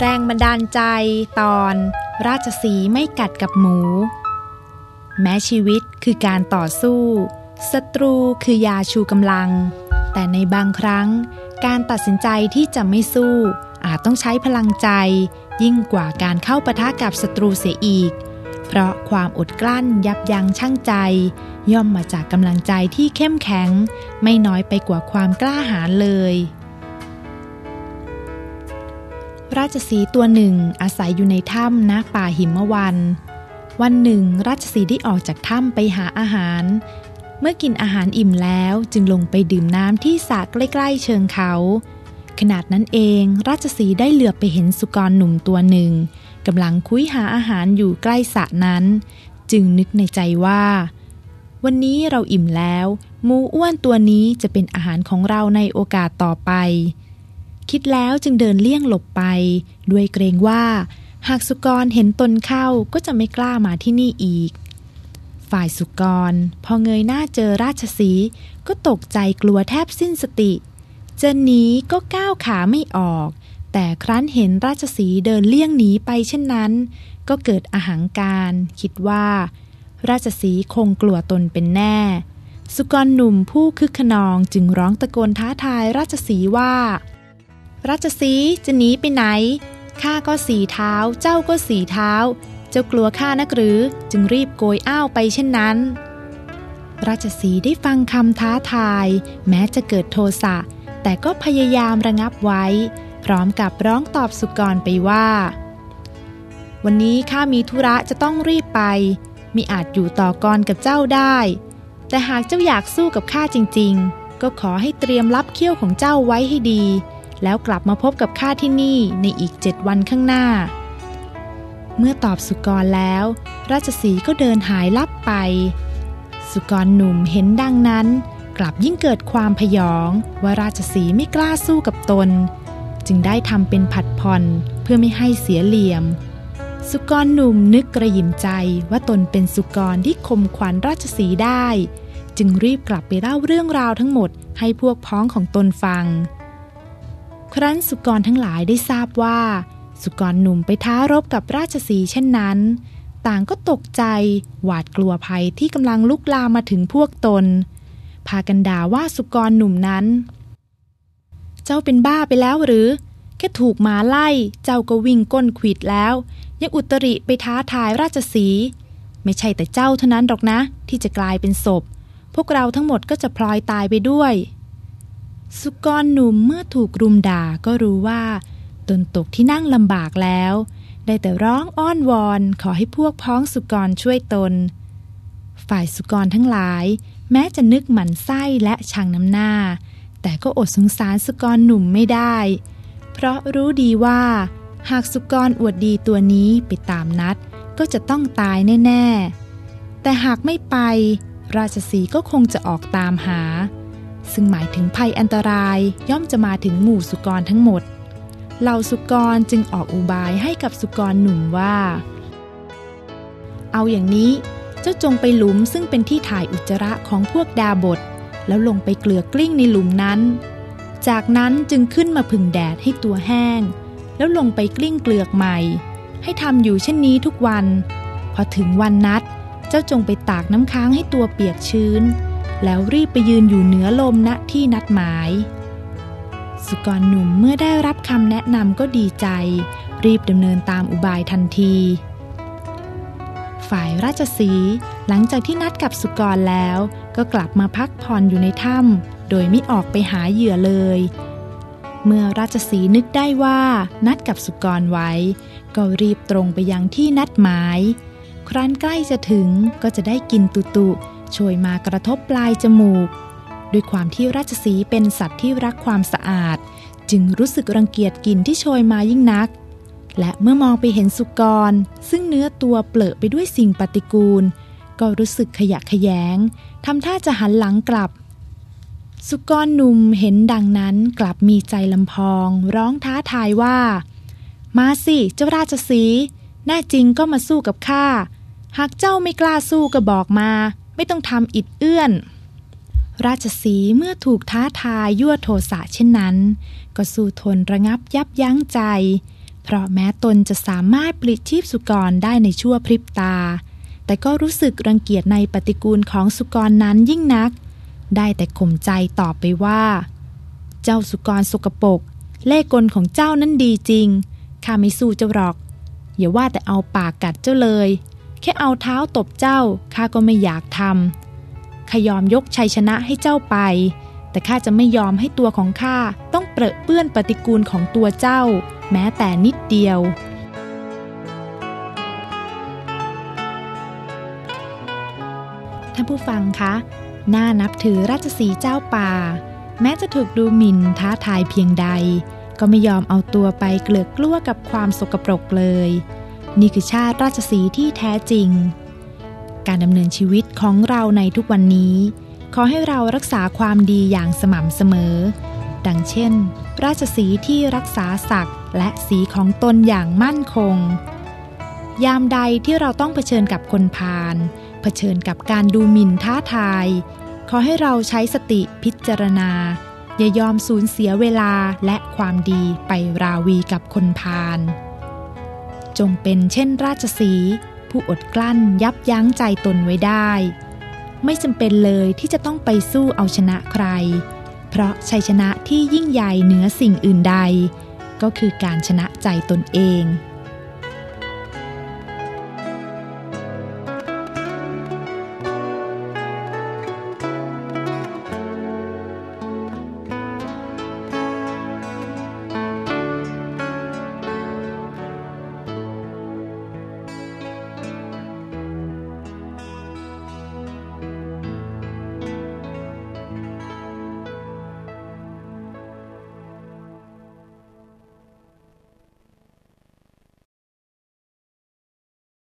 [0.00, 0.80] แรงบันดาลใจ
[1.40, 1.74] ตอน
[2.26, 3.78] ราชสีไม่กัดกับหมู
[5.20, 7.02] แม้ชีวิตคือการต่อสู้
[7.72, 9.50] ศัตรูคือยาชูกำลัง
[10.12, 11.08] แต่ในบางครั้ง
[11.64, 13.34] การตัดสินใจที่จะไม่สู้
[13.86, 14.88] อาจต้องใช้พลังใจ
[15.62, 18.12] ยิ่งกว่าการเข้าปะทะกับศัตรูเสียอีก
[18.66, 20.92] เพราะความอดกลั้นยับยั้งชั่งใจ
[21.72, 23.70] ย่อมมาจากกำลังใจที่เข้มแข็ง
[24.22, 26.34] ไม่น้อยไปกว่าความกล้าหาญเลย
[29.58, 32.96] ราชสีตัวหนึ่งอาศัยอยู่ในถ้ำณป่าหิมวัน
[33.82, 36.62] วันหนึ่ง ราชสีได้ออกจากถ้ำไปหาอาหาร
[37.40, 41.52] เมื่อกินอาหารอิ่มแล้วจึงลงไปดื่มน้ำที่สระใกล้ๆเชิงเขา
[42.38, 45.92] ขนาดนั้นเอง ราชสีได้เหลือบไปเห็นสุกรหนุ่มตัวหนึ่ง
[46.46, 48.84] กำลังคุยหาอาหารอยู่ใกล้สระนั้น
[49.50, 50.64] จึงนึกในใจว่า
[51.64, 52.86] วันนี้เราอิ่มแล้ว
[53.28, 56.52] มูอ้วนตัวนี้จะเป็นอาหารของเราในโอกาสต่อไป
[57.70, 59.22] คิดแล้วจึงเดินเลี่ยงหลบไป
[59.92, 60.64] ด้วยเกรงว่า
[61.28, 64.50] หากสุกรเห็นตนเข้าก็จะไม่กล้ามาที่นี่อีก
[65.50, 66.32] ฝ่ายสุกร
[66.64, 68.12] พอเงยหน้าเจอราชสี
[68.66, 70.52] ก็ตกใจกลัวแทบสิ้นสติ
[71.20, 73.28] จะหนีก็ก้าวขาไม่ออก
[73.72, 76.72] แต่ครั้นเห็นราชสีเดินเลี่ยงหนีไปเช่นนั้น
[77.28, 79.26] ก็เกิดอหังการ คิดว่า
[80.08, 81.98] ราชสีคงกลัวตนเป็นแน่
[82.74, 86.74] สุกรหนุ่มผู้คึกขนองจึงร้องตะโกนท้าทายราชสีว่า
[87.88, 88.34] ราชสี
[88.64, 89.24] จะหนีไปไหน
[90.02, 92.12] ข้าก็สีเท้า เจ้าก็สีเท้า
[92.70, 93.78] เจ้ากลัวข้านักหรือ
[94.10, 95.76] จึงรีบโกยอ้าวไปเช่นนั้น
[97.08, 99.06] ราชสีได้ฟังคำท้าทาย
[99.48, 100.56] แม้จะเกิดโทสะ
[101.02, 102.64] แต่ก็พยายามระงับไว้
[103.24, 105.28] พร้อมกับร้องตอบสุกรไปว่า
[106.84, 108.82] วันนี้ข้ามีธุระจะต้องรีบไป
[109.56, 111.36] มีอาจอยู่ต่อกรกับเจ้าได้
[112.08, 116.84] แต่หากเจ้าอยากสู้กับข้าจริง ๆ ก็ขอให้เตรียมรับเขี้ยวของเจ้าไว้ให้ดี
[117.42, 120.46] แล้วกลับมาพบกับข้าที่นี่ในอีกเจ็ดวันข้างหน้า
[121.98, 123.24] เมื่อตอบสุกรแล้ว
[123.70, 125.32] ราชสีก็เดินหายลับไป
[126.50, 128.06] สุกรหนุ่มเห็นดังนั้น
[128.58, 130.08] กลับยิ่งเกิดความพยอง
[130.42, 132.28] ว่าราชสีไม่กล้าสู้กับตน
[133.06, 134.42] จึงได้ทำเป็นผัดผ่อน
[134.82, 136.04] เพื่อไม่ให้เสียเหลี่ยม
[136.90, 138.48] สุกรหนุ่มนึกกระยิมใจ
[138.90, 141.66] ว่าตนเป็นสุกรที่คมขวัญราชสีได้
[142.38, 146.04] จึงรีบกลับไปเล่าเรื่องราวทั้งหมดให้พวกพ้องของตนฟัง
[147.54, 149.40] ครั้นสุกรทั้งหลายได้ทราบว่า
[150.02, 152.58] สุกรหนุ่มไปท้ารบกับราชสีเช่นนั้น
[153.26, 154.02] ต่างก็ตกใจ
[154.64, 157.44] หวาดกลัวภัยที่กำลังลุกลามมาถึงพวกตน
[158.28, 160.04] พากันด่าว่าสุกรหนุ่มนั้น
[161.64, 162.86] เจ้าเป็นบ้าไปแล้วหรือ
[163.38, 164.28] แค่ถูกหมาไล่
[164.64, 166.14] เจ้าก็วิ่งก้นขีดแล้ว
[166.62, 168.46] ยังอุตริไปท้าทายราชสี
[169.24, 170.58] ไม่ใช่แต่เจ้าเท่านั้นหรอกนะ
[170.88, 171.82] ที่จะกลายเป็นศพ
[172.34, 174.32] พวกเราทั้งหมดก็จะพลอยตายไปด้วย
[175.60, 178.22] สุกรหนุ่มเมื่อถูกรุมด่าก็รู้ว่า
[178.88, 180.54] ตนตกที่นั่งลำบากแล้ว
[181.06, 184.52] ได้แต่ร้องอ้อนวอนขอให้พวกพ้องสุกรช่วยตน
[185.68, 186.84] ฝ่ายสุกรทั้งหลาย
[187.32, 189.52] แม้จะนึกหมันไส้และชังน้ำหน้า
[190.22, 192.36] แต่ก็อดสงสารสุกรหนุ่มไม่ได้
[193.12, 194.22] เพราะรู้ดีว่า
[194.90, 197.36] หากสุกรอวดดีตัวนี้ไปตามนัด
[197.78, 199.06] ก็จะต้องตายแน่
[199.54, 200.76] ๆ แต่หากไม่ไป
[201.56, 203.42] ราชสีก็คงจะออกตามหา
[204.32, 205.78] ซึ่งหมายถึงภัยอันตราย
[206.10, 207.82] ย่อมจะมาถึงหมู่สุกรทั้งหมด
[208.60, 211.76] เหล่าสุกรจึงออกอุบายให้กับสุกรหนุ่มว่า
[213.72, 214.30] เอาอย่างนี้
[214.80, 218.00] เจ้าจงไปหลุมซึ่งเป็นที่ถ่ายอุจจาระของพวกดาบท
[218.46, 220.20] แล้วลงไปเกลือกลิ้งในหลุมนั้น
[221.08, 223.60] จากนั้นจึงขึ้นมาพึ่งแดดให้ตัวแห้ง
[224.16, 225.58] แล้วลงไปกลิ้งเกลือกใหม่
[226.22, 227.66] ให้ทำอยู่เช่นนี้ทุกวัน
[228.34, 229.22] พอถึงวันนัด
[229.68, 232.02] เจ้าจงไปตากน้ำค้างให้ตัวเปียกชื้น
[232.64, 235.30] แล้วรีบไปยืนอยู่เหนือลมณที่นัดหมาย
[236.66, 239.26] สุกรหนุ่มเมื่อได้รับคำแนะนำก็ดีใจ
[240.04, 241.76] รีบดำเนินตามอุบายทันที
[243.68, 244.52] ฝ่ายราชสี
[245.08, 246.78] หลังจากที่นัดกับสุกรแล้ว
[247.16, 251.00] ก็กลับมาพักผ่อนอยู่ในถ้ำโดยไม่ออกไปหาเหยื่อเลย
[252.04, 253.60] เมื่อราชสีนึกได้ว่า
[254.06, 255.10] นัดกับสุกรไว้
[255.76, 257.80] ก็รีบตรงไปยังที่นัดหมาย
[258.50, 259.48] ครั้นใกล้จะถึง
[259.82, 260.88] ก็จะได้กินตุตุ
[261.32, 263.08] โชยมากระทบปลายจมูก
[263.72, 266.58] ด้วยความที่ราชสีเป็นสัตว์ที่รักความสะอาด
[267.10, 269.48] จึงรู้สึกรังเกียจกลิ่นที่โชยมายิ่งนัก
[270.18, 271.72] และเมื่อมองไปเห็นสุกร
[272.10, 274.44] ซึ่งเนื้อตัวเปลอะไปด้วยสิ่งปฏิกูล
[275.00, 276.36] ก็รู้สึกขยะขยง
[276.84, 278.10] ทำท่าจะหันหลังกลับ
[279.28, 283.78] สุกรหนุ่มเห็นดังนั้นกลับมีใจลำพอง ร้องท้าทายว่า
[284.78, 286.04] มาสิเจ้าราชสี
[286.66, 288.06] แน่จริงก็มาสู้กับข้า
[288.78, 290.50] หากเจ้าไม่กล้าสู้ก็บอกมา
[290.96, 292.12] ไม่ต้องทำอิดเอื้อน
[293.26, 296.36] ราชสีเมื่อถูกท้าทายยั่วโทสะเช่นนั้น
[296.96, 298.80] ก็สู้ทนระงับยับยั้งใจ
[299.64, 303.36] เพราะแม้ตนจะสามารถปลิดชีพสุกรได้ในชั่วพริบตา
[304.06, 307.50] แต่ก็รู้สึกรังเกียจในปฏิกูลของสุกรนั้นยิ่งนัก
[308.16, 308.90] ได้แต่ข่มใจ
[309.20, 309.82] ตอบไปว่า
[310.84, 312.00] เจ้าสุกรสกปรก
[312.46, 314.08] เล่กลของเจ้านั้นดีจริง
[314.64, 315.56] ข้าไม่สู้เจ้าหรอก
[316.18, 317.88] อย่าว่าแต่เอาปากกัดเจ้าเลย
[318.48, 319.60] ค่เอาเท้าตบเจ้า
[319.94, 323.56] ข้าก็ไม่อยากทำข้ายอมยกชัยชนะให้เจ้าไป
[324.30, 325.96] แต่ข้าจะไม่ยอมให้ตัวของข้า
[326.34, 328.40] ต้องเปรอะเปื้อนปฏิกูลของตัวเจ้า
[328.92, 329.98] แม้แต่นิดเดียว
[335.94, 336.74] ท่านผู้ฟังคะ
[337.34, 339.10] น่านับถือราชสีเจ้าป่า
[339.82, 341.86] แม้จะถูกดูหมิ่นท้าทายเพียงใด
[342.58, 345.90] ก็ไม่ยอมเอาตัวไปเกลือกกลั้วกับความสกปรกเลย
[346.60, 348.48] นี่คือชาติราชสีที่แท้จริง
[349.66, 351.96] การดำเนินชีวิตของเราในทุกวันนี้
[352.54, 355.14] ขอให้เรารักษาความดีอย่างสม่ำเสมอ
[355.86, 356.32] ดังเช่น
[356.84, 360.76] ราชสีที่รักษาศักดิ์และสีของตนอย่างมั่นคง
[362.04, 364.36] ยามใดที่เราต้องเผชิญกับคนพาล
[364.82, 366.86] เผชิญกับการดูหมิ่นท้าทาย
[367.48, 369.50] ขอให้เราใช้สติพิจารณา
[370.18, 371.52] อย่ายอมสูญเสียเวลา
[371.86, 372.92] และความดีไป
[373.22, 374.60] ราวีกับคนพาล
[375.98, 377.32] จงเป็นเช่นราชสี
[377.90, 380.30] ผู้อดกลั้นยับยั้งใจตนไว้ได้
[381.24, 383.84] ไม่จำเป็นเลยที่จะต้องไปสู้เอาชนะใคร
[384.70, 387.36] เพราะชัยชนะที่ยิ่งใหญ่เหนือสิ่งอื่นใด
[388.22, 390.02] ก็คือการชนะใจตนเอง